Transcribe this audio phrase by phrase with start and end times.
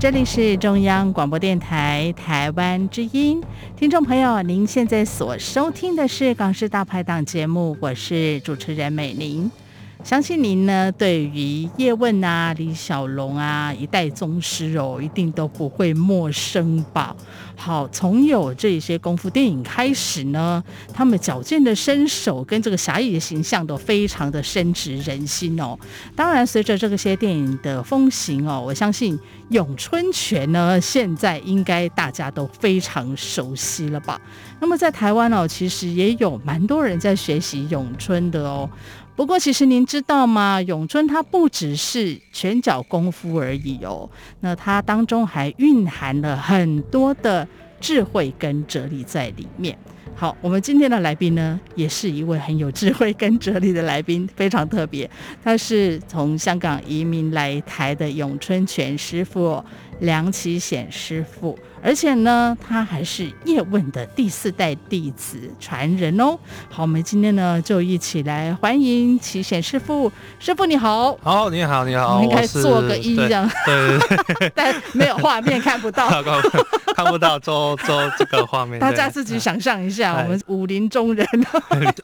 [0.00, 3.38] 这里是中央广播电台台湾之音，
[3.76, 9.50] 听众朋友，您现在所收听的是《港式大排档》节目，我是主持人美玲。
[10.02, 17.14] 相信您呢，对于叶问啊、李小龙啊一代宗师哦，一定都不会陌生吧？
[17.54, 25.78] 好，从有这些功夫电影开始呢，他们矫健的身手跟这个侠义的形象都非常的深植人心哦。
[26.16, 29.18] 当然，随着这个些电影的风行哦，我相信
[29.50, 34.18] 咏春拳呢，现在应该大家都非常熟悉了吧？
[34.58, 38.68] 那么在台湾哦，其实也有蛮多人在学习咏春的哦。
[39.20, 40.62] 不过，其实您知道吗？
[40.62, 44.08] 咏春它不只是拳脚功夫而已哦，
[44.40, 47.46] 那它当中还蕴含了很多的
[47.78, 49.78] 智慧跟哲理在里面。
[50.14, 55.08] 好，我们今天的来宾呢，也是一位很有智慧跟哲理的来宾，非常特别。
[55.44, 59.62] 他是从香港移民来台的咏春拳师傅
[60.00, 61.58] 梁启显师傅。
[61.82, 66.38] 而且呢，他还是叶问的第四代弟子传人哦。
[66.68, 70.12] 好，我们今天呢就一起来欢迎启显师傅。
[70.38, 76.06] 师傅你好，好，你好，你好，我们应该做个揖这样，对对对， 但没有画面看不到，
[76.94, 81.26] 看不到，做做这个画面，大家自己想象一下，我们武林中人。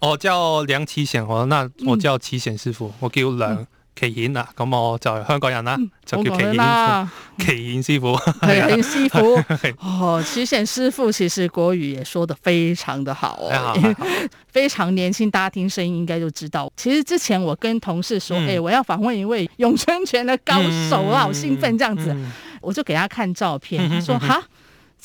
[0.01, 3.53] 我 叫梁启显哦，那我叫启显师傅，我叫梁。
[3.53, 3.67] 嗯
[3.99, 8.17] 启显啊，咁我就系香港人啦，就叫启显师傅。
[8.47, 9.77] 启显师傅，启显师傅。
[9.81, 13.95] 哦，启显师傅其实国语也说得非常的好哦，
[14.53, 16.71] 非常年轻，大家听声音应该就知道。
[16.77, 22.15] 其实之前我跟同事说，哎、我要访问一位咏春拳的高手，我好兴奋这样子，
[22.61, 24.43] 我就给他看照片，他说哈。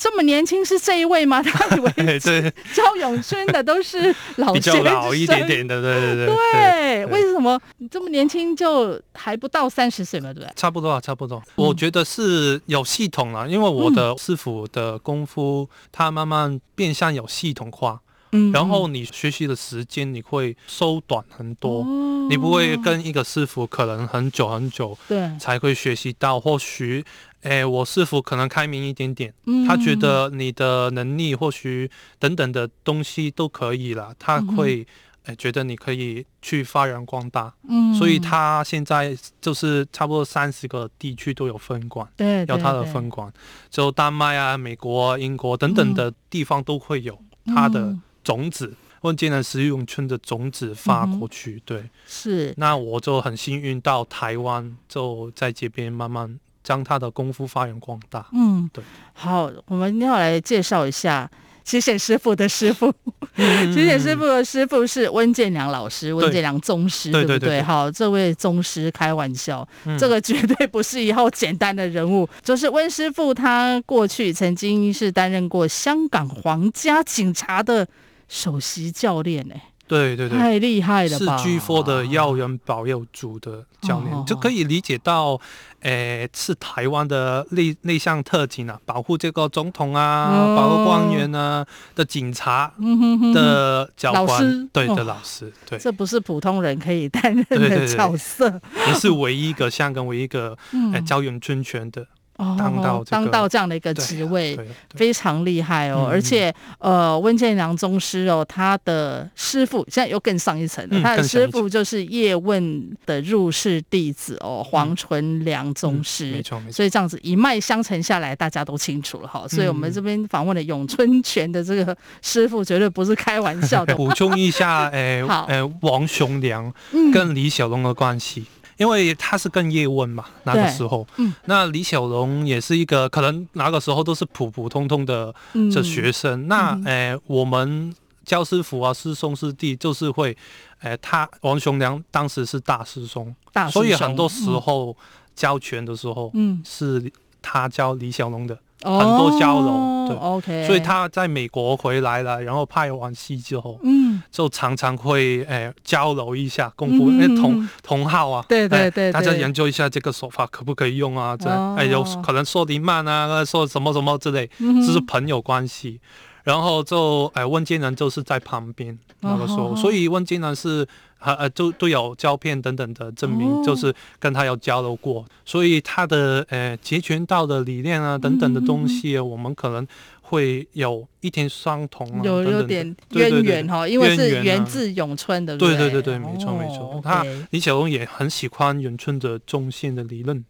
[0.02, 1.40] 这么年轻是这一位吗？
[1.46, 2.18] 他以为
[2.74, 6.36] 教咏 春的都是老先生，老一点点的，对对对。
[6.52, 10.32] 对，为什么你这么年轻就还不到三十岁嘛？
[10.32, 10.52] 对不对？
[10.56, 11.40] 差不多啊，差不多。
[11.54, 18.00] 我觉得是有系统了，因为我的师傅的功夫，他慢慢变相有系统化。
[18.32, 21.84] 嗯，然后你学习的时间你会缩短很多，
[22.28, 27.04] 你不会跟一个师傅可能很久很久，对，才会学习到，或许。
[27.42, 34.86] 哎，我师傅可能开明一点点，嗯、他觉得你的能力或许等等的东西都可以了，他会
[35.24, 43.32] 哎觉得你可以去发扬光大，嗯，所以他现在就是差不多三十个地区都有分馆，对，有他的分馆，
[43.68, 56.38] 就丹麦啊、美国、英国等等的地方都会有他的种子，温健良实用村的种子发过去，嗯、对，是，那我就很幸运到台湾，就在这边慢慢。
[56.62, 58.26] 将他的功夫发扬光大。
[58.32, 58.82] 嗯，对。
[59.12, 61.30] 好，我们要来介绍一下
[61.64, 62.92] 启显师傅的师傅。
[63.36, 67.62] 启显师傅的师傅是温建良老师，温建良宗师，对，对不对？
[67.62, 72.28] 好，这位宗师开玩笑，嗯、这个绝对不是以后简单的人物。
[72.42, 77.88] 就是温师傅，他过去曾经是担任过香港皇家警察的
[78.28, 79.71] 首席教练，哎。
[79.92, 81.36] 对对对，太厉害了吧！
[81.36, 85.38] 是 G4 的耀人保佑组的教练，哦、就可以理解到，
[85.80, 92.72] 诶、呃，是台湾的内内向特警啊，保护这个总统啊，哦、保护官员啊的警察
[93.34, 94.30] 的教官，嗯、哼。
[94.30, 94.68] 哼老师。
[94.72, 100.56] 对的老师，对，这不是普通人可以担任的角色，也是唯一一个香港唯一一个
[100.94, 102.06] 诶教员军权的。
[102.58, 104.58] 当到、这个、当到这样的一个职位，
[104.94, 106.08] 非常厉害哦！
[106.10, 116.30] 而且，呃，温建良宗师哦，他的师傅现在又更上一层他的师傅就是叶问的入室弟子哦，黄纯良宗师。
[116.30, 116.72] 嗯、没错，没错。
[116.72, 119.46] 所以这样子一脉相承下来，大家都清楚了哈。
[119.48, 123.94] 所以我们这边访问的咏春拳的这个师傅，绝对不是开玩笑的。
[124.02, 126.72] 补充一下，诶， 好，诶，王雄良
[127.12, 128.40] 跟李小龙的关系。
[128.40, 135.32] 嗯因为他是跟叶问嘛，那个时候，嗯、那李小龙也是一个可能那个时候都是普普通通的
[135.72, 136.42] 这学生。
[136.42, 137.94] 嗯、那诶、呃，我们
[138.24, 140.36] 教师傅啊，师兄师弟就是会，
[140.80, 143.32] 诶、呃，他王雄良当时是大师兄，
[143.70, 144.96] 所以很多时候
[145.36, 147.08] 教拳的时候，嗯，是
[147.40, 148.58] 他教李小龙的。
[148.82, 149.68] 很多交流。
[149.68, 150.66] 哦、对，OK。
[150.66, 161.36] 所以他在美国回来了，然后拍完戏之后，嗯，就常常会诶、哎、交流一下功夫，因为、嗯、同同号啊，对对对，哎、大家研究一下这个手法可不可以用啊？
[161.36, 166.00] 这、哦、哎有可能说的慢啊，说什么什么之类，这、嗯、是朋友关系。
[166.44, 170.86] 然后就哎，温金南就是在旁边那个时候，哦、所以温金南是
[171.20, 179.86] 呃呃都都有胶片等等的证明，哦、就是跟他有交流过，所以他的呃截拳道的理念啊等等的东西，嗯、我们可能
[180.20, 185.76] 会有一点相同啊，有有点渊源哈，因为是源自咏春的，对？
[185.76, 187.00] 对对对，没错没错。
[187.04, 190.44] 他李小龙也很喜欢咏春的中线的理论。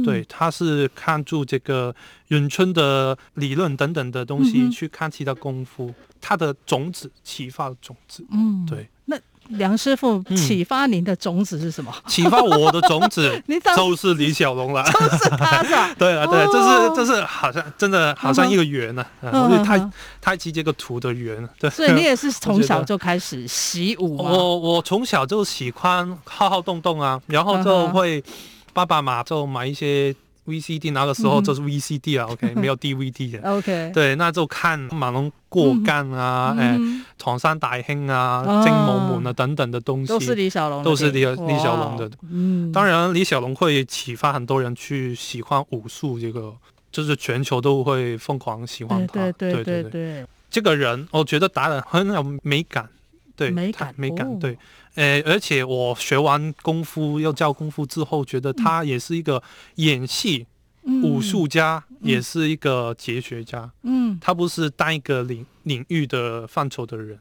[0.00, 1.94] 嗯，对，他是看住这个
[2.28, 8.24] 咏春的理论等等的东西，去看其他功夫，他的种子启发的种子。
[8.30, 8.88] 嗯，对。
[9.06, 9.18] 那
[9.48, 11.92] 梁师傅启发您的种子是什么？
[12.06, 13.42] 启发我的种子，
[13.76, 14.84] 就是李小龙了。
[14.84, 15.92] 就是他是吧？
[15.98, 21.48] 对啊，对，这是这是好像真的好像一个缘呢，因为太太极这个图的缘。
[21.58, 24.30] 对，所以你也是 从小就开始习武吗？
[24.30, 28.22] 我我从小就喜欢浩浩动动啊，然后就会。
[28.72, 30.14] 爸爸嘛就买一些
[30.46, 42.10] VCD，那个时候就是 VCD 啊、嗯、，OK，没有 DVD 的，OK，对，那就看马龙过干啊，哎、嗯，唐、欸、山大兄啊，哦、精武门啊等等的东西，都是李小龙，都是李李小龙的。
[42.30, 46.52] 嗯，当然李小龙会启发很多人去喜欢武术，这个
[46.90, 49.12] 就是全球都会疯狂喜欢他。
[49.12, 52.88] 对对对对对，对，对，这个人我觉得打的很有美感，
[53.36, 54.58] 对，美感美感，对。
[54.94, 59.42] 呃，而且我学完功夫要教功夫之后，觉得他也是一个
[59.76, 60.46] 演戏、
[60.82, 63.70] 嗯、武术家，嗯、也是一个哲学家。
[63.82, 67.18] 嗯，他不是单一个领领域的范畴的人。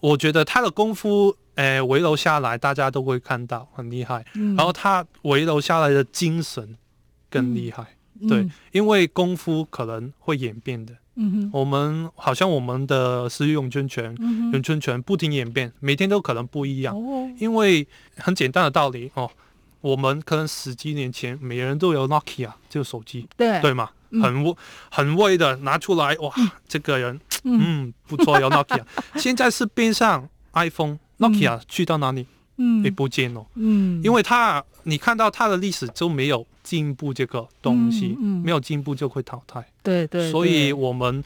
[0.00, 4.24] 我觉得他的功夫，呃，围楼下来，大家都会看到很厉害。
[4.34, 6.76] 嗯、然后他围楼下来的精神
[7.28, 7.96] 更厉害。
[8.20, 10.94] 嗯、对，因为功夫可能会演变的。
[11.14, 14.14] 嗯哼，我们好像我们的十一咏春拳、
[14.52, 16.96] 咏春拳不停演变，每天都可能不一样。
[16.96, 17.86] 哦，因为
[18.16, 19.30] 很简单的道理哦，
[19.80, 23.90] 我们可能十几年前每人都有 Nokia 这个手机，对对吗？
[24.22, 24.56] 很
[24.90, 26.32] 很威的拿出来，哇，
[26.68, 28.82] 这个人嗯不错，有 Nokia。
[29.16, 32.26] 现在是边上 iPhone，Nokia 去到哪里？
[32.58, 33.44] 嗯，也不见了。
[33.54, 36.46] 嗯，因为他你看到它的历史就没有。
[36.62, 39.66] 进步这个东西，嗯嗯、没有进步就会淘汰。
[39.82, 41.22] 对，所以我们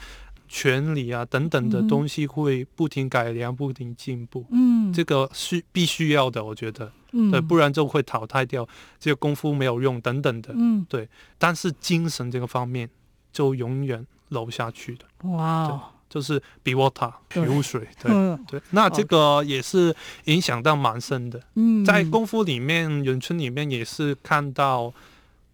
[0.48, 4.46] 权利啊等等的东西会不停改良，不停进步。
[4.50, 6.90] 嗯，这个是必须要的，我觉得。
[7.12, 8.66] 嗯，对，不然就会淘汰掉，
[8.98, 10.54] 这个功夫没有用等等的。
[10.56, 11.06] 嗯，对。
[11.36, 12.88] 但是精神这个方面
[13.30, 15.04] 就永远留下去的。
[15.28, 15.82] 哇、哦，
[16.16, 17.86] 就是 be water，如水。
[18.02, 21.42] 对对，对，那这个也是影响到蛮深的。
[21.56, 24.92] 嗯，在功夫里面，咏春里面也是看到。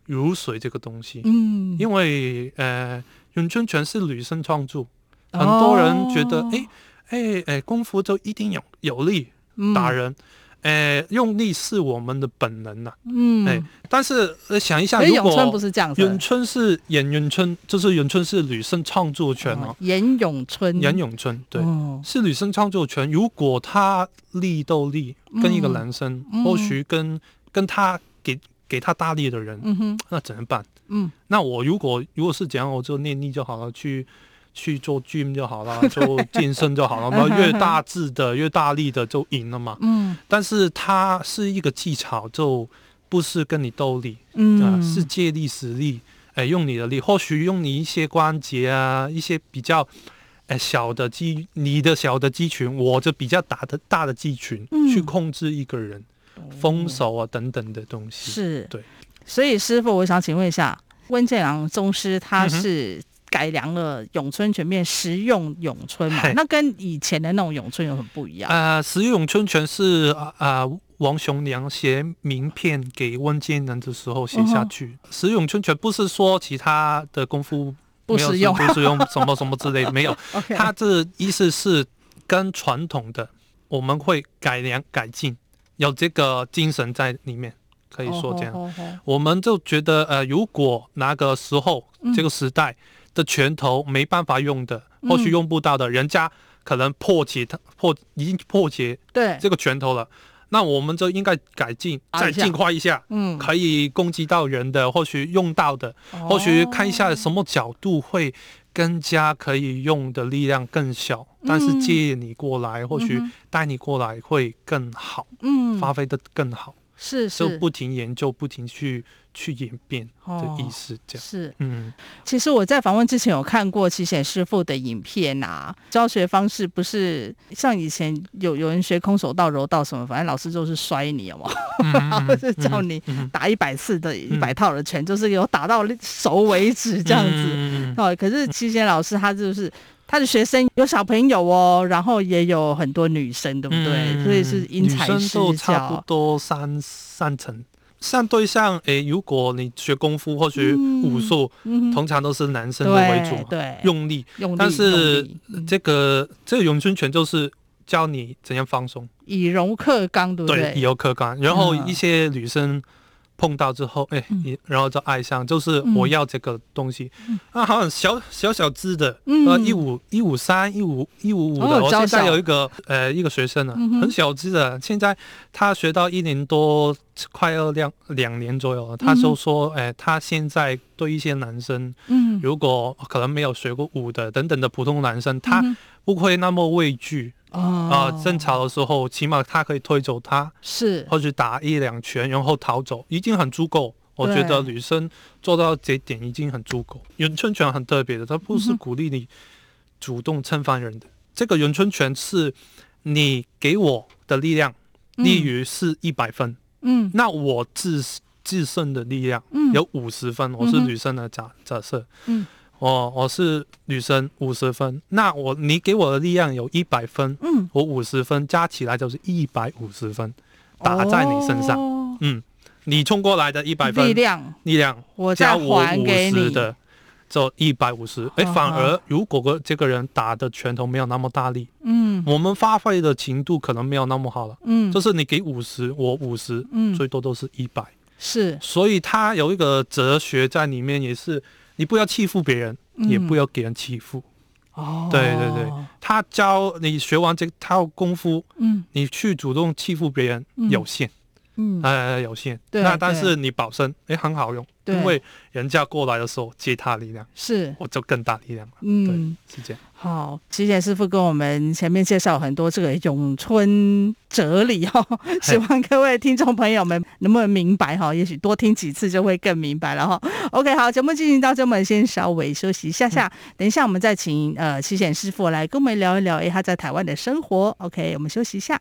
[0.07, 3.03] 如水这个东西，嗯，因为呃，
[3.35, 4.85] 咏春全是女生创作，
[5.31, 6.67] 很多人觉得，哎
[7.09, 9.29] 哎哎，功夫就一定有有力
[9.73, 10.15] 打人，
[10.63, 21.63] 哎，用力是我们的本能呐，嗯，哎，但是想一下，如果咏春不是这样子，咏春是严咏春，就是咏春是女生创作权哦，严咏春，严咏春，对，
[22.03, 27.21] 是女生创作权，如果她力斗力跟一个男生，或许跟
[27.53, 28.39] 跟他给。
[28.69, 29.61] 给他大力的人，
[30.09, 30.65] 那怎么办？
[30.89, 34.07] 嗯，那我如果如果是这样，我就念力就好了，去
[34.55, 37.11] 去做 gym 就好了， 做健身就好了。
[37.17, 39.77] 那越大致的、越大力的就赢了嘛。
[39.81, 42.69] 嗯，但是它是一个技巧，就
[43.09, 46.01] 不是跟你斗力，嗯、呃，是借力使力，
[46.35, 49.87] 哎，用你的力，或许用你一些关节啊，一些比较
[50.47, 56.05] 哎小的肌，你的小的肌群，我就比较大的大的肌群，嗯、去控制一个人。
[56.59, 58.83] 丰手啊，等等的东西是对，
[59.27, 60.77] 所以师傅，我想请问一下，
[61.09, 63.01] 温建良宗师他是
[63.33, 66.21] 改良了咏春拳变实用咏春嘛？
[66.25, 68.51] 嗯、那跟以前的那种咏春有很不一样？
[68.51, 74.99] 呃，实用咏春拳是啊、呃，王雄良写名片给温建良的时候写下去。
[75.03, 77.75] 嗯、实用咏春拳不是说其他的功夫
[78.05, 80.15] 不实用，不实用什么什么之类，没有。
[80.55, 81.87] 他这意思是
[82.27, 83.27] 跟传统的
[83.69, 85.35] 我们会改良改进。
[85.77, 87.53] 有这个精神在里面，
[87.89, 88.53] 可以说这样。
[88.53, 88.99] Oh, oh, oh, oh.
[89.05, 92.77] 我们就觉得，呃，如果那个时候、嗯、这个时代
[93.15, 96.31] 的拳头没办法用的，或许用不到的，嗯、人家
[96.65, 99.39] 可能破解它破已经破解对。
[99.41, 100.09] 这个拳头了，
[100.51, 108.35] 那我们就应该改进，再进化一下，嗯，可以攻击到人的，或许用到的，哦、或许看一下什么角度会。
[108.75, 116.75] 更加可以用的力量更小，但是借你过来，嗯、或许带你过来会更好，嗯，发挥的更好。
[116.97, 119.05] 是是，就不停研究，不停去。
[119.35, 121.93] 去演变的意思，这样、哦、是嗯。
[122.25, 131.51] 其实我在访问之前有看过齐贤师傅的影片啊，教学方式不是像以前有有人学空手道、柔道什么，反正老师就是摔你，有吗？
[131.85, 137.31] 嗯、 然后就叫你打一百次的、一百套的拳，嗯、就是有打到熟为止这样子。
[137.33, 139.73] 嗯、哦，可是齐贤老师他就是
[140.07, 144.15] 他的学生有小朋友哦，然后也有很多女生，对不对？
[144.15, 147.65] 嗯、所以是因材施教，差不多三三成。
[148.03, 154.27] 相对象，诶、欸，如果你学功夫或学武术，嗯嗯、通常都是男生的为主嘛，对，用力。
[154.37, 154.57] 用力。
[154.59, 155.27] 但是
[155.67, 157.51] 这个、嗯、这个咏春拳就是
[157.87, 160.61] 教你怎样放松，以柔克刚，对不对？
[160.61, 161.41] 对，以柔克刚。
[161.41, 162.83] 然后一些女生。
[163.43, 167.11] 碰到之后，哎、欸，嗯、然后就爱上，就是我要这个东西。
[167.29, 169.19] 嗯、啊，好像小小小只的，
[169.49, 171.67] 呃，一五一五三一五一五五的。
[171.67, 175.17] 哦、我现在有一个呃一个学生呢，嗯、哼很小只的，现在
[175.53, 176.97] 他学到一年多，
[177.33, 178.97] 快要两两年左右了。
[178.97, 185.61] 他就说，哎、欸，他现在对一些男生，嗯，如果可能没有学过舞的等等的普通男生，他
[186.05, 187.35] 不会那么畏惧。
[187.53, 191.07] 啊，争吵的时候，起码他可以推走他，是。
[191.11, 193.95] 或者打一两拳，然后逃走，已经很足够。
[194.15, 195.09] 我觉得女生
[195.43, 197.03] 做到这点已经很足够。
[197.17, 199.27] 咏春拳很特别的，它不是鼓励你
[199.99, 201.07] 主动侵犯人的。
[201.07, 202.53] 嗯、这个咏春拳是
[203.05, 204.75] 你给我的力量，
[205.17, 208.05] 例如是一百分，嗯，那我自
[208.45, 209.43] 自身的力量
[209.73, 212.47] 有五十分，嗯、我是女生的假假设，嗯。
[212.83, 220.35] 我我是女生五十分，那我你给我的力量有一百分，嗯，我五十分加起来就是一百五十分，
[220.83, 222.43] 打在你身上，哦、嗯，
[222.83, 226.75] 你冲过来的一百分力量力量，我加我五十的，
[227.31, 237.85] 就一百五十，哎，反而如果个这个人打的拳头没有那么大力，嗯，我们发挥的程度可能没有那么好了，嗯，就是你给五十，我五十，嗯，最多都是一百，
[238.19, 241.41] 是，所以他有一个哲学在里面，也是。
[241.83, 244.23] 你不要欺负别人，嗯、也不要给人欺负。
[244.75, 245.69] 哦，对对对，
[246.01, 251.11] 他教你学完这套功夫，嗯，你去主动欺负别人有限，
[251.57, 252.61] 嗯，呃，有限。
[252.71, 254.65] 对，那但是你保身，哎，很好用。
[254.85, 255.23] 对，因为
[255.53, 258.73] 人家过来的时候借他力量，是我就更大力量了。
[258.81, 259.81] 嗯，是这样。
[259.93, 265.07] 好，奇贤师傅跟我们前面介绍很多这个咏春哲理哦，
[265.41, 268.13] 希望各位听众朋友们能不能明白哈？
[268.13, 270.21] 也许多听几次就会更明白了哈。
[270.51, 277.69] OK，好，节目进行到这，我们先稍微休息一下下，等一下我们再请呃奇贤师傅来跟我们聊一聊，哎，他在台湾的生活。
[277.79, 278.81] OK，我们休息一下。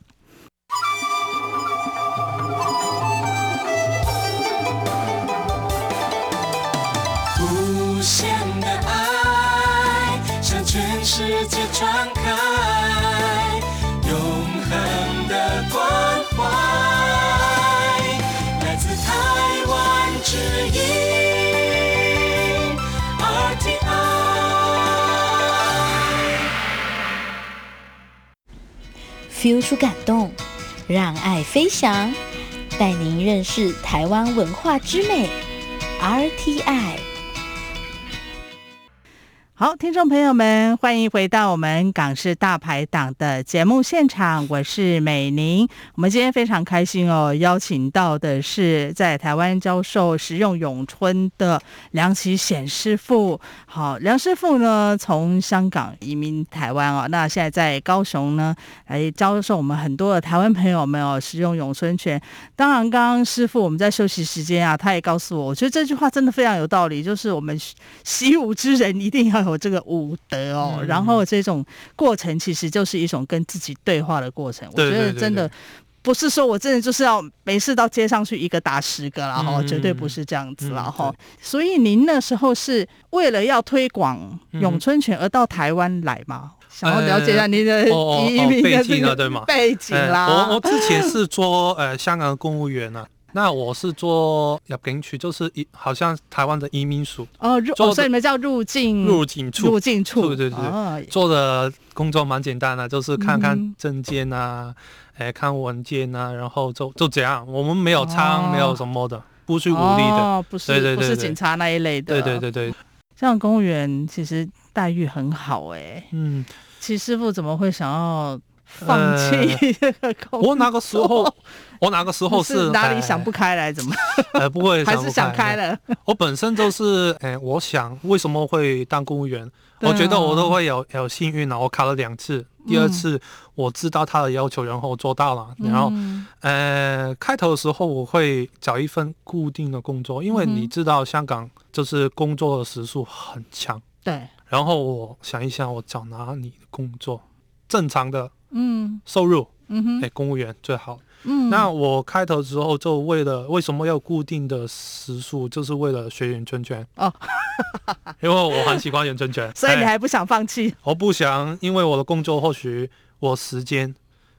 [11.82, 12.22] 界传开
[14.08, 14.14] 永
[14.70, 15.82] 恒的关
[16.38, 16.38] 怀，
[18.64, 19.10] 来自台
[19.68, 19.74] 湾
[20.24, 20.78] 之音
[23.18, 23.82] RTI。
[29.34, 30.32] feel 出感动，
[30.88, 32.14] 让爱飞翔，
[32.78, 35.28] 带您认识台湾文化之美
[36.00, 37.11] RTI。
[39.62, 45.68] 好，听众朋友们，欢迎回到我们港式大排档的节目现场，我是美玲。
[45.94, 53.40] 我们今天非常开心哦，邀请到的是在台湾教授实用咏春的梁启显师傅。
[53.68, 58.56] 好，梁师傅呢，从香港移民台湾哦，那现在在高雄呢，
[58.88, 62.20] 来教授我们很多的台湾朋友们哦，实用咏春拳。
[62.56, 67.56] 当然，刚刚师傅我们在休息时间啊，他也告诉我，我觉得这句话真的非常有道理，就是我们
[68.04, 69.51] 习武之人一定要有。
[69.58, 71.66] 这个武德哦，嗯、然后这种
[71.96, 74.70] 过程其实就是一种跟自己对话的过程。
[74.76, 75.50] 对对对对，我觉得真的
[76.02, 81.10] 不是说我真的就是要没事到街上去一个打十个了哈，嗯、绝对不是这样子了哈。
[81.10, 86.52] 嗯、所以您那时候是为了要推广咏春拳而到台湾来吗？
[86.54, 90.28] 嗯、想要了解一下您的移民的这个对吗，背景啦。
[90.28, 93.06] 我我之前 是做呃香港公务员呢。
[93.34, 104.74] 那我是做入境处，就是一好像台湾的移民署哦，入所以你们叫入境入境处，入境处，对对对，哦、做的工作蛮简单的，就是看看证件啊，
[105.18, 112.76] 哎、嗯，看文件啊，然后就就这样，我们没有枪，哦、没有什么的，不是武力的，哦、不是对对对对，不是警察那一类的，对对对对，
[113.16, 116.46] 像公务员其实待遇很好哎，嗯，
[116.80, 118.40] 其实师傅怎么会想要？
[118.80, 120.50] 放弃这个工作？
[120.50, 121.24] 我那个时候，
[121.80, 123.72] 我那个时候是，是哪里想不开来？
[123.72, 123.94] 怎么？
[124.34, 125.78] 呃， 不会，还是想开了。
[126.06, 129.46] 我本身就是，哎，我想为什么会当公务员？
[129.82, 131.60] 哦、我觉得我都会有有幸运了。
[131.60, 133.20] 我考了两次，第二次
[133.56, 135.48] 我知道他的要求，然后做到了。
[135.58, 135.92] 嗯、然后，
[136.42, 143.82] 呃，开头的时候我会找一份固定的工作，因为你知道香港就是工作的时数很强。
[144.04, 144.22] 对。
[144.48, 147.20] 然后我想一想，我找哪里工作
[147.68, 151.00] 正常的，嗯，收入，嗯哼，哎，公务员最好。
[151.24, 156.86] 嗯，那我开头之后就为了为什么要固定的时数，就是为了学圆圈圈。
[156.96, 157.14] 哦，
[158.22, 160.74] 因为我很喜欢圆圈圈， 所以你还不想放弃？
[160.84, 162.90] 我不想，因为我的工作或许
[163.20, 163.94] 我时间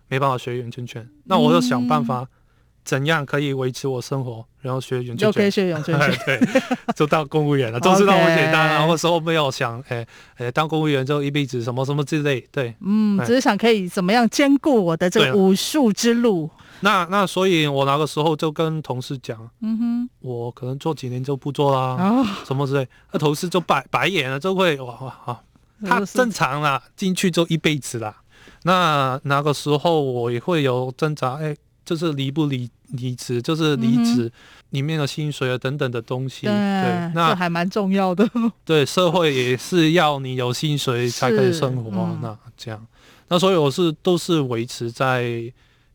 [0.09, 2.29] 没办法学圆圈圈，那我就想办法
[2.85, 6.63] 怎样可以维持我生活，然后学咏春拳，就可以学咏春拳，对，
[6.97, 8.69] 就当公务员了， 都是那么简单。
[8.69, 16.51] 然后时候没有想，哎哎，当公务员就一辈子什么什么之类，对，嗯，只是想可以怎么样兼顾我的这个武术之路。
[16.81, 22.89] 那那所以，我那个时候就跟同事讲，嗯哼，我可能做几年就不做啦，哦、什么之类。
[23.13, 25.41] 那同事就白白眼了，就会哇哇啊，
[25.87, 28.17] 他正常啦，进去就一辈子啦。
[28.65, 34.31] 那那个时候我也会有挣扎，哎，就是离不离离职，就是离职
[34.71, 38.29] 里面的薪水啊等等的东西，嗯、对，那还蛮重要的。
[38.65, 42.87] 对，社会也是要你有薪水才可以生活，嗯、那这样，
[43.29, 45.53] 那所以我是都是维持在。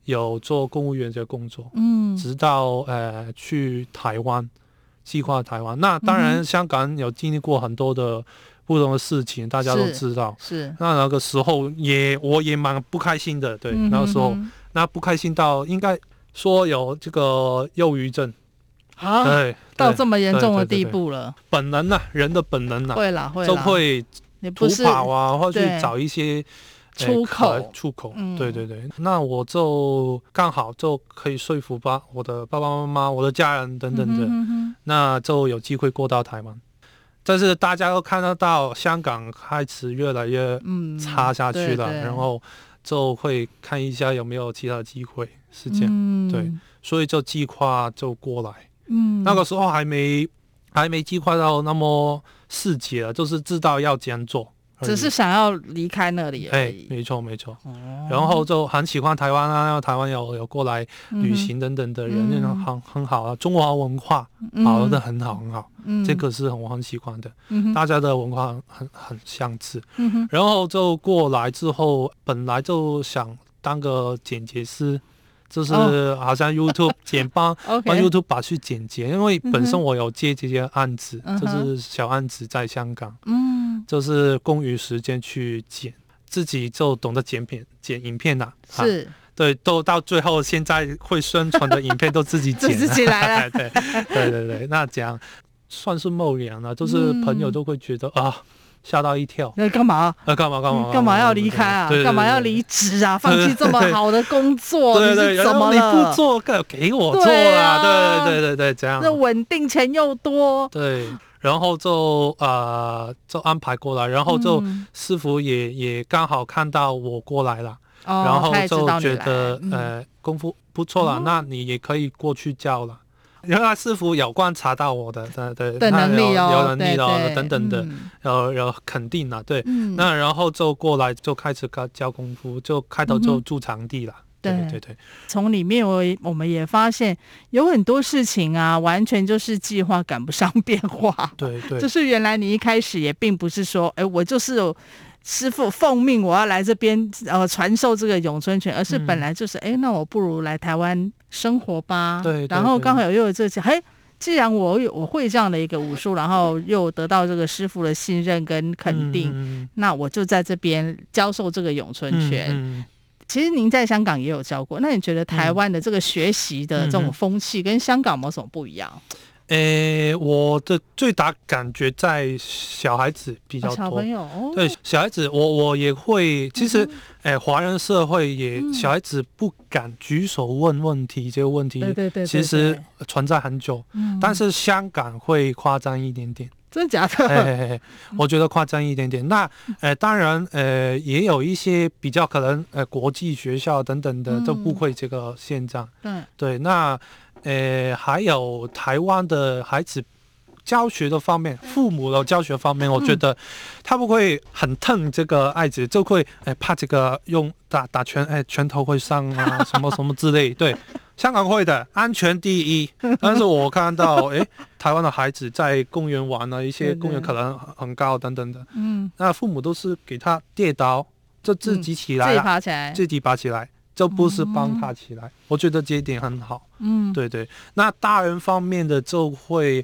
[0.08, 4.50] 有做公务员这个工作，嗯，直到呃去台湾，
[5.04, 5.78] 计划台湾。
[5.82, 8.24] 那当然，香港有经历过很多的
[8.66, 10.34] 不同的事情，大家都知道。
[10.40, 10.68] 是。
[10.68, 14.34] 是那那个时候也我也蛮不开心的，对，嗯、哼哼那个时候
[14.78, 15.98] 那不开心到应该
[16.36, 18.32] 说有这个忧郁症。
[18.98, 21.34] 啊，对，到这么严重的地步了。
[21.50, 24.06] 本能呐、啊，人的本能呐、啊，会啦会啦，就会
[24.52, 26.46] 逃跑啊，或者去找一些。
[26.98, 36.60] 出口，出口，对对对，那我就刚好就可以说服吧，我的爸爸妈妈、我的家人等等的，嗯、哼哼那就有机会过到台湾。
[37.24, 40.60] 但是大家都看得到，香港开始越来越
[41.00, 42.42] 差下去了，然后
[42.88, 46.50] 就会看一下有没有其他的机会，是这样，嗯、对，
[46.82, 48.70] 所以就计划就过来。
[48.88, 50.26] 嗯，那个时候还没
[50.72, 54.54] 还没计划到那么细节了，就是知道要这样做。
[54.82, 56.84] 只是想要离开那里而已。
[56.84, 57.58] 哎，没错没错。
[57.64, 57.74] 哦、
[58.10, 63.36] 然后就很喜欢台湾啊，台湾有有过来旅行等等的人，那种、嗯、很很好啊。
[63.38, 64.28] 中华文化
[64.64, 67.32] 搞得很好很好，嗯、这个是我很喜欢的。
[67.50, 69.82] 嗯、哼大家的文化很很相似。
[69.98, 75.00] 嗯、哼然后就过来之后，本来就想当个剪辑师。
[75.50, 83.57] 就是好像 YouTube 剪帮帮 YouTube 把去剪辑，因为本身我有接这些案子，就是小案子在香港，嗯，
[83.88, 85.94] 就是空余时间去剪，
[86.30, 93.72] 自己就懂得剪片、剪影片呐，是，对，都到最后现在会宣传的影片都自己剪， 自己来了， 对
[94.12, 95.20] 对对对，那这样
[95.70, 98.44] 算是冒险了，就是朋友都会觉得 啊。
[98.84, 99.54] 吓到一跳！
[99.58, 100.16] 那干嘛？
[100.24, 100.94] 那干嘛干嘛？
[100.94, 101.90] 干嘛要离开啊？
[102.06, 103.18] 干嘛要离职啊？
[103.18, 104.98] 放弃这么好的工作？
[104.98, 108.24] 对对，怎么你不做，给我做啊？
[108.24, 109.02] 对对对对，这样。
[109.04, 110.70] 那稳定钱又多。
[110.70, 111.06] 对，
[111.40, 123.00] 然后就呃就安排过来，然后就师傅也也刚好看到我过来了，然后就觉得呃功夫不错了，那你也可以过去教了。
[123.44, 127.88] 原来师傅有观察到我的，对对，能力哦，有能力哦，等等的，
[128.24, 129.62] 有有肯定了，对。
[129.96, 134.14] 那然后就过来就开始教教功夫，就开头就住场地了。
[134.42, 134.96] 对对对。
[135.28, 137.18] 从里面我我们也发现
[137.50, 141.32] 有很多事情啊，完全就是计划赶不上变化。
[141.38, 141.80] 对对。
[141.80, 144.76] 就是原来你一开始也并不是说，哎，我就是有。
[145.30, 152.22] 师傅奉命，我要来这边呃传授这个咏春拳，而是本来就是哎、嗯，那我不如来台湾生活吧。
[152.24, 152.56] 对，对，对。
[152.56, 153.78] 然后刚好又有这些，嘿，
[154.20, 162.86] 既然我有我会这样的一个武术，然后又得到这个师傅的信任跟肯定，嗯、那我就在这边教授这个咏春拳。
[163.28, 169.02] 其实您在香港也有教过，那你觉得台湾的这个学习的这种风气跟香港有什么不一样？
[169.48, 176.86] 诶、欸，我的最大感觉在小孩子比较多，小朋友、哦、对小孩子，我我也会，其实，
[177.22, 187.28] 诶、华人社会也小孩子不敢举手问问题，这个问题，对对对，其实存在很久，嗯、但是香港会夸张一点点，真的假的？
[187.28, 187.82] 嘿嘿嘿，
[188.18, 189.28] 我觉得夸张一点点。
[189.28, 197.00] 那，呃，当然，呃，也有一些比较可能，呃，国际学校等等的都不会这个现象，嗯、对，那。
[197.44, 200.04] 呃，还有台湾的孩子
[200.66, 203.38] 教学的方面，父母的教学方面，我觉得
[203.84, 210.54] 他不会很疼这个孩子，就会哎怕这个用打打拳，哎拳头会伤啊，什么什么之类。
[210.54, 210.76] 对，
[211.18, 212.90] 香港会的，安全第一。
[213.20, 214.48] 但是我看到 哎，
[214.80, 221.06] 台湾的孩子在公园玩了一些公园可能很高等等的，嗯，那父母都是给他跌倒，
[221.44, 223.70] 就自己起来，自己爬起来，自己爬起来。
[223.98, 226.68] 就不是帮他起来，嗯、我觉得这一点很好。
[226.78, 227.50] 嗯，对对。
[227.74, 229.84] 那大人方面的就会，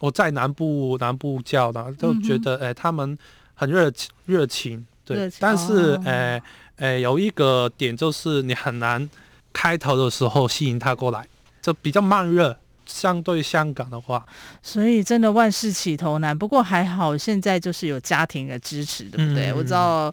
[0.00, 3.16] 我在南部南部教的，就觉得哎、嗯，他们
[3.54, 4.86] 很热情热情。
[5.06, 6.38] 对，但是哎
[6.76, 9.08] 哎、哦，有一个点就是你很难
[9.52, 11.26] 开头的时候吸引他过来，
[11.62, 12.56] 这比较慢热。
[12.86, 14.26] 相对香港的话，
[14.62, 16.36] 所以真的万事起头难。
[16.36, 19.50] 不过还好，现在就是有家庭的支持，对不对？
[19.50, 20.12] 嗯、我知道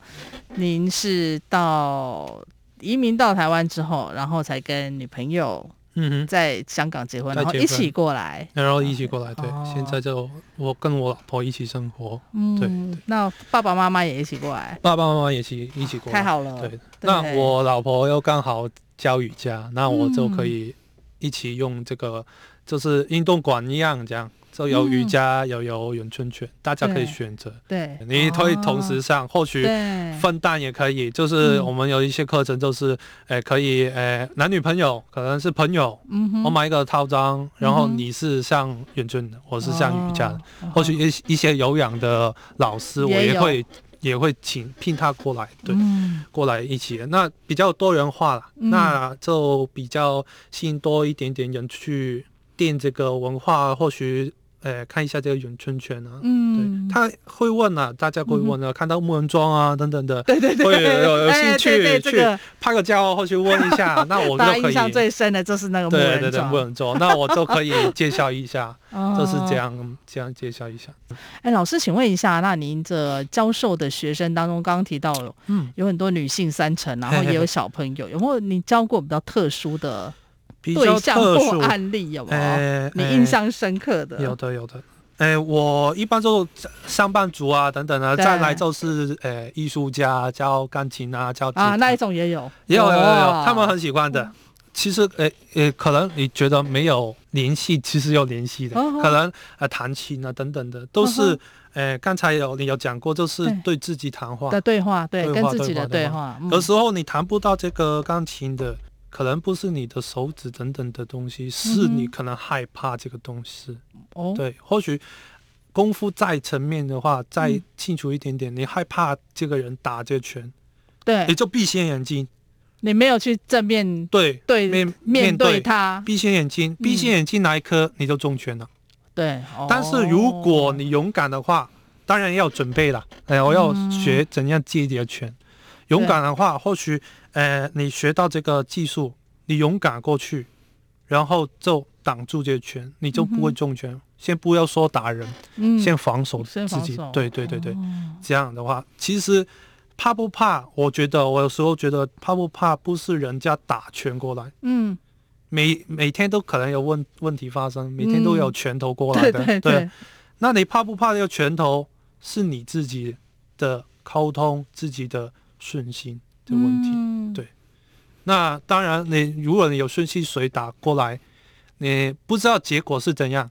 [0.56, 2.39] 您是到。
[2.80, 13.02] 移民到台湾之后，然后才跟女朋友嗯哼在香港结婚，然后一起过来，然后一起过来，对，哦、现在就我跟我老婆一起生活，嗯，对，对。
[13.08, 16.69] 那爸爸妈妈也一起过来，爸爸妈妈也一起一起过来，太好了，对。
[16.69, 20.73] 对那我老婆又刚好教瑜伽，那我就可以
[21.19, 22.25] 一起用这个，
[22.65, 24.29] 就是运动馆一样这样。
[24.49, 27.53] 就有瑜伽，有有咏春拳，大家可以选择。
[27.67, 29.63] 对，你可以同时上，或许
[30.19, 31.12] 分担也可以。
[31.12, 35.99] 就是我们有一些课程，就是诶可以诶男女朋友可能是朋友，
[36.43, 40.39] 我买一个套装，然后你是上咏春的，我是上瑜伽的。
[40.73, 43.63] 或许一一些有氧的老师，我也会
[44.01, 45.75] 也会请聘他过来，对，
[46.31, 46.97] 过来一起。
[47.10, 54.33] 那比较多元化了，那就比较吸引多一点点人去定这个文化，或许。
[54.67, 64.62] 哎，看一下这个咏春拳啊，嗯，对，他会问啊，大家会问啊，看到木人桩啊等等的，对对对，会有有兴趣去拍个照或去问一下， 那我就可以。
[64.63, 68.75] 印象最深的就是那个木人桩，对对对，木人桩，那我就可以介绍一下，
[69.17, 70.91] 就是这样这样介绍一下。
[71.41, 80.13] 哎，老师，请问一下，那您这教授的学生当中，刚刚提到了，嗯，有很多女性三成，然后也有小朋友，有没有你教过比较特殊的？
[80.73, 82.41] 对象或案例有没有？
[82.41, 84.19] 欸、你印象深刻的？
[84.21, 84.75] 有的，有的。
[85.17, 86.47] 哎、欸，我一般就
[86.86, 94.32] 上班族啊，等等啊，再来就是呃，艺术家教钢琴啊，教啊那一种也有，也有，有，有，有，他们很喜欢的。
[94.75, 98.75] 其实，哎、欸，呃，可能你觉得没有联系，其实有联系的。
[99.01, 101.36] 可能呃，弹琴啊，等等的，都是，
[101.99, 106.39] 刚才有你有讲过，就是对自己谈话的对话，对，跟自己的对话。
[106.51, 108.75] 有时候你弹不到这个钢琴的。
[109.17, 113.75] 可能不是你的手指等等的东西，是你可能害怕这个东西。
[114.13, 115.01] 哦、嗯，对，或许
[115.71, 120.53] 功夫再层面的话，再清楚一点点，嗯、你害怕这个人打这拳，
[121.03, 122.27] 对，你就闭上眼睛，
[122.82, 128.69] 你没有去正面对对面面对他，闭上眼睛，闭上眼睛那一刻你就中拳了。
[129.15, 131.67] 对，但是如果你勇敢的话，
[132.06, 133.03] 当然要准备了。
[133.25, 135.36] 哎，我要学怎样接你的拳。
[135.88, 139.13] 嗯勇敢的话，或许，呃，你学到这个技术，
[139.45, 140.45] 你勇敢过去，
[141.06, 143.93] 然后就挡住这拳，你就不会中拳。
[143.93, 146.97] 嗯、先不要说打人，嗯、先防守自己。
[147.13, 147.78] 对对对对，哦、
[148.21, 149.47] 这样的话，其实
[149.95, 150.67] 怕不怕？
[150.76, 154.97] 我觉得我有时候觉得怕不怕，不是人家打拳过来，嗯，
[155.47, 159.89] 每每天都可能有问问题发生，每天都有拳头过来的，嗯、对，对，对，对。
[160.39, 161.88] 那你怕不怕这个拳头？
[162.19, 163.15] 是你自己
[163.58, 165.32] 的沟通，自己的。
[165.60, 167.48] 顺心的问题，嗯、对，
[168.24, 171.20] 那当然，你如果你有顺心水打过来，
[171.78, 173.50] 你不知道结果是怎样，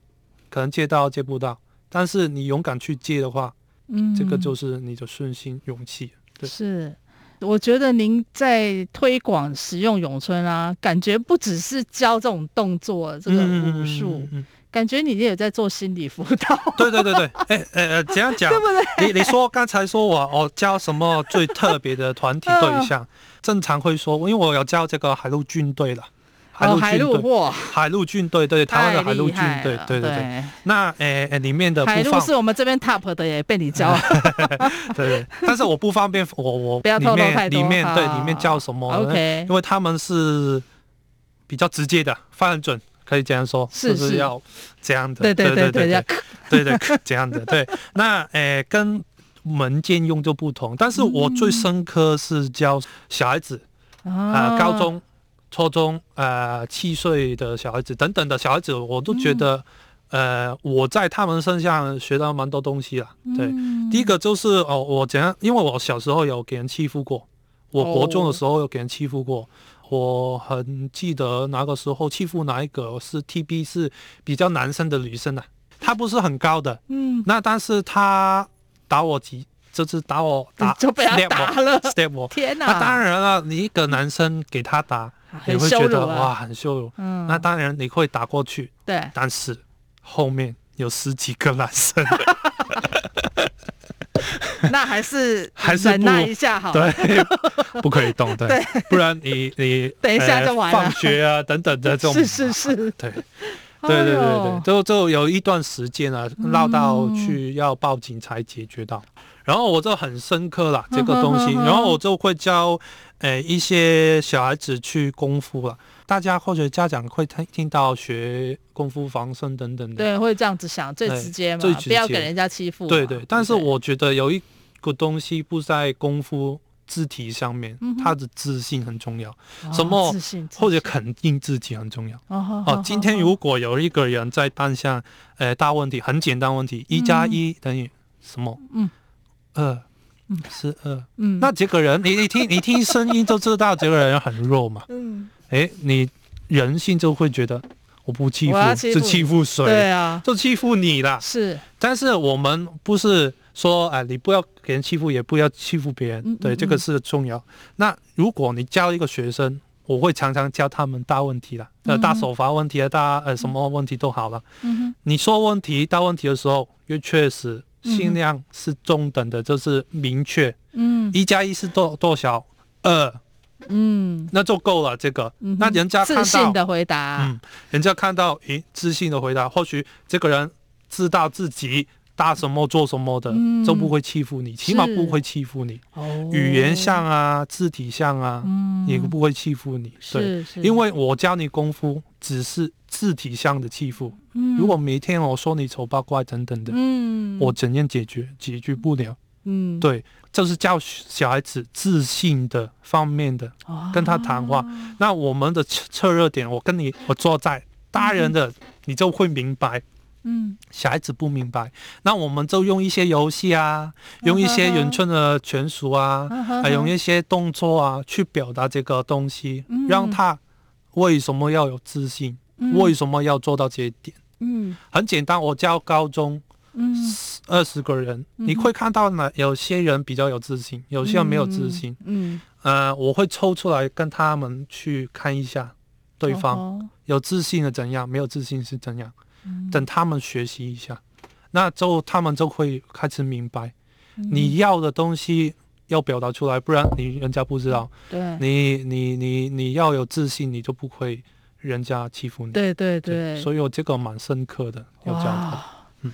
[0.49, 3.55] 可能接到接不到，但是你勇敢去接的话，
[3.89, 6.11] 嗯，这个就是你的顺心勇气。
[6.39, 6.95] 对，是，
[7.41, 14.19] 我觉得您在推广使用咏春啊，感觉不只是教这种动作，这个武术。
[14.19, 16.75] 嗯嗯嗯感觉你也有在做心理辅导。
[16.77, 18.51] 对对对对，哎哎呃，怎样讲？
[18.53, 19.07] 对不对？
[19.07, 23.07] 你你说刚才说我我教什么最特别的团体 对象？
[23.41, 26.03] 正常会说，因为我有教这个海陆军队了，
[26.53, 30.45] 海陆军队，海陆军队对台湾的海陆军队，对对对。
[30.65, 33.97] 那哎哎，里面的海陆是我们这边 top 的，耶被你教。
[34.95, 37.59] 对对，但是我不方便，我我 不要透露太多。
[37.59, 40.63] 里面对里面教什么？OK，因为他们是
[41.47, 42.79] 比较直接的，发很准。
[43.09, 44.43] 可以这样说，是是要
[44.83, 46.05] 这样的，对对对对
[46.51, 47.67] 对对 对，这样的对。
[47.95, 49.03] 那诶，跟
[49.43, 53.61] 门禁用就不同，但是我最深刻是教小孩子
[54.03, 55.01] 啊，高中、
[55.53, 59.65] 初中啊，七岁的小孩子等等的小孩子，我都觉得，
[60.11, 63.09] 呃，我在他们身上学到蛮多东西了。
[63.37, 63.47] 对，
[63.89, 67.29] 第一个就是哦，我怎样，因为我小时候有给人欺负过，
[67.71, 69.49] 我国中的时候有给人欺负过。
[69.89, 73.91] 我很记得那个时候欺负哪一个是 TB 是
[74.25, 75.47] 比较男生的女生呐、啊，
[75.79, 78.47] 他不是很高的，嗯，那但是她
[78.89, 81.81] 打我几，就是打我打 就被他打了。
[81.83, 82.67] step 我，天哪！
[82.67, 85.13] 那当然了，你一个男生给他打，
[85.47, 89.57] 你会觉得哇很羞辱，嗯，那当然你会打过去，对，但是
[90.03, 92.05] 后面有十几个男生。
[94.73, 96.93] 那还是还是忍耐一下好，对，
[97.83, 98.49] 不可以动，对，
[98.91, 103.11] 不然你你 等一下就完了，放学啊等等的这种，是是是，对，
[103.83, 109.03] 对对对对，就就有一段时间啊，闹到去要报警才解决到，
[109.45, 112.79] 然后我就很深刻了这个东西，然后我就会教
[113.19, 124.43] 诶一些小孩子去功夫了，大家或者家长会听听到学功夫防身等等的，对，会这样子想，最直接嘛，最直接，不要给人家欺负，对对，但是我觉得有一。
[124.87, 129.37] 个东西不在功夫字体上面，他的自信很重要。
[129.73, 130.15] 什么？
[130.55, 132.17] 或者肯定自己很重要。
[132.29, 135.03] 哦，今天如果有一个人在当下，
[135.39, 137.91] 呃，大问题，很简单问题，一加一等于
[138.23, 138.57] 什么？
[138.73, 138.89] 嗯，
[139.55, 139.83] 二，
[140.49, 141.05] 是二。
[141.17, 144.85] 嗯，那这个人，你你听你听声音就知道这个人很弱嘛。
[144.91, 146.09] 嗯，哎，你
[146.47, 147.61] 人性就会觉得
[148.05, 149.65] 我不欺负，是欺负谁？
[149.65, 151.19] 对啊，就欺负你了。
[151.21, 153.35] 是，但是我们不是。
[153.57, 157.43] 说，哎，你不要给人欺负，也不要欺负别人，嗯嗯嗯对，这个是重要。
[157.77, 164.43] 那如果你教一个学生，我会常常教他们大问题了，呃，大手法问题啊，大呃什么问题都好了。
[164.61, 170.55] 嗯哼，你说问题大问题的时候，又确实尽量是中等的，就是明确。
[170.73, 172.45] 嗯，一加一是多多少？
[172.83, 173.21] 二。
[173.69, 174.95] 嗯，那就够了。
[174.99, 177.41] 这个，嗯、那人家看到自信的回答，嗯，
[177.71, 180.51] 人家看到，诶，自信的回答，或许这个人
[180.91, 181.89] 知道自己。
[182.17, 185.79] 打什么做什么的，嗯、都不会欺负你，起码不会欺负你。
[185.93, 189.93] 哦、语言上啊，肢体上啊，嗯、也不会欺负你。
[190.11, 194.13] 对，因为我教你功夫，只是肢体上的欺负。
[194.33, 198.31] 嗯、如果每天我说你丑八怪等等的，嗯、我怎样解决？
[198.39, 199.15] 解决不了。
[199.45, 200.03] 嗯，对，
[200.33, 203.53] 就是教小孩子自信的方面的，
[203.93, 204.61] 跟他谈话。
[204.61, 204.67] 哦、
[204.99, 208.55] 那我们的侧热点，我跟你，我坐在大人的，嗯、
[208.87, 209.83] 你就会明白。
[210.29, 211.71] 嗯，小孩子不明白，
[212.03, 216.29] 那我们就用一些游戏啊，用一些咏春的拳术啊，
[216.65, 220.37] 还用一些动作啊，去表达这个东西，让他
[220.95, 222.37] 为什么要有自信，
[222.75, 224.17] 为什么要做到这一点？
[224.41, 226.93] 嗯，很简单，我教高中，嗯，
[227.47, 235.73] 二十个人，你会看到呢，有些人比较有自信，有些人没有自信，嗯，呃，我会抽出来跟他们去看一下，
[236.19, 239.13] 对方有自信的怎样，没有自信是怎样。
[239.71, 241.01] 等他们学习一下，
[241.51, 243.73] 那之后他们就会开始明白，
[244.15, 245.55] 你要的东西
[245.89, 247.91] 要表达出来，不然你人家不知道。
[248.11, 251.23] 对，你你你你要有自信，你就不会
[251.59, 252.53] 人家欺负你。
[252.53, 255.65] 对对对，对，所以我这个蛮深刻的，要教他。
[256.03, 256.13] 嗯。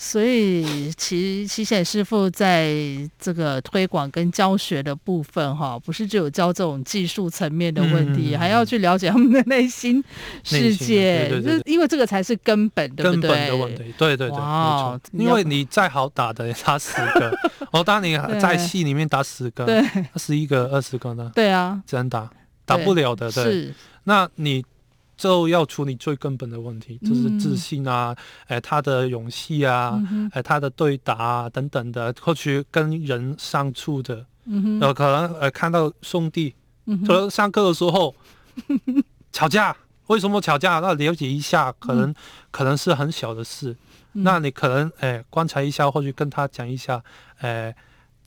[0.00, 2.72] 所以其齐显师傅在
[3.18, 10.02] 这个推广跟教学的部分，哈，不是只有教这种技术层面的问题，嗯、还要去了解他们的内心
[10.44, 13.28] 世界，对对对，因为这个才是根本，对不对？
[13.28, 15.28] 根本的问题，对对对，哇没错。
[15.28, 17.36] 因为你再好打的打十个，
[17.72, 19.82] 哦，当你 在戏里面打十个，对，
[20.14, 21.32] 十一个、二十个呢？
[21.34, 22.30] 对啊，只能打
[22.64, 23.42] 打不了的，对。
[23.42, 24.64] 是，那你。
[25.18, 30.00] 就要处理最根本的问题，就是自信啊，哎、嗯，他的勇气啊，
[30.32, 36.54] 哎、他的对答啊等等的，或许跟人相处的，嗯哼，呃，可能呃看到兄弟，
[37.04, 38.14] 可能上课的时候
[39.32, 39.76] 吵架，
[40.06, 40.78] 为什么吵架？
[40.78, 42.14] 那了解一下，可能、嗯、
[42.52, 43.76] 可能是很小的事，
[44.12, 47.02] 嗯、那你可能哎观察一下，或许跟他讲一下，
[47.38, 47.74] 哎，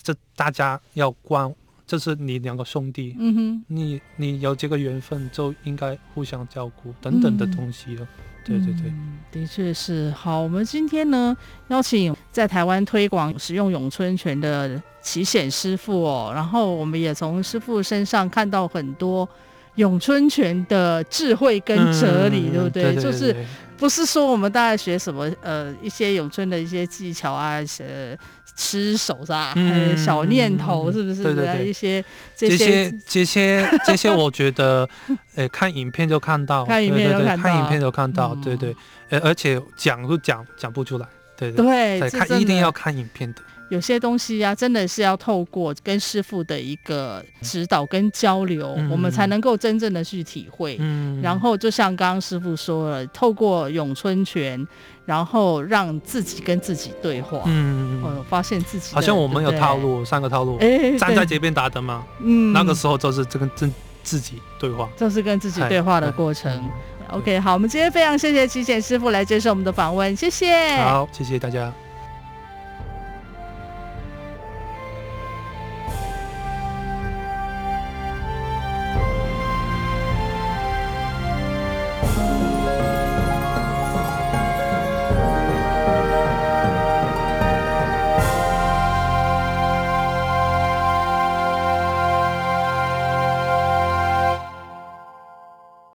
[0.04, 1.56] 这大家要关。
[1.92, 8.04] 这是你两个兄弟，嗯哼，你你有这个缘分，就应该互相照顾等等的东西了。
[8.04, 8.08] 嗯、
[8.46, 10.10] 对对对、嗯，的确是。
[10.12, 11.36] 好，我们今天呢
[11.68, 19.28] 邀请在台湾推广使用咏春拳的齐显师傅哦，然后我们也从师傅身上看到很多
[19.76, 22.84] 咏春拳的智慧跟哲理，嗯、对不对？
[22.84, 23.36] 对对对对，就是
[23.76, 28.18] 不是说我们大概学什么呃一些咏春的一些技巧啊，呃。
[28.56, 29.54] 吃手是吧？
[29.56, 31.24] 嗯，小念头是不是？
[31.24, 32.04] 对对对，一些
[32.36, 34.88] 这些这些这些， 我觉得，
[35.36, 38.76] 呃，看影片就看到，看影片就看到，看影片就看到，对对，
[39.10, 43.42] 呃，而且讲都讲讲不出来，对对对，看一定要看影片的。
[43.72, 50.76] 有些东西呀、啊，真的是要透过跟师傅的一个指导跟交流，嗯、我们才能够真正的去体会。
[50.82, 54.68] 嗯，然后就像刚刚师傅说了，透过咏春拳，
[55.06, 57.44] 然后让自己跟自己对话。
[57.46, 62.04] 嗯，嗯发现自己好像我们有套路，对三个套路，哎，站在这边打的吗？
[62.20, 63.72] 嗯，那个时候就是这个自
[64.04, 66.62] 自己对话，就是跟自己对话的过程。
[67.12, 70.76] OK，好，我们今天非常谢谢奇显师傅来接受我们的访问，谢谢。
[70.84, 71.74] 好，谢谢大家。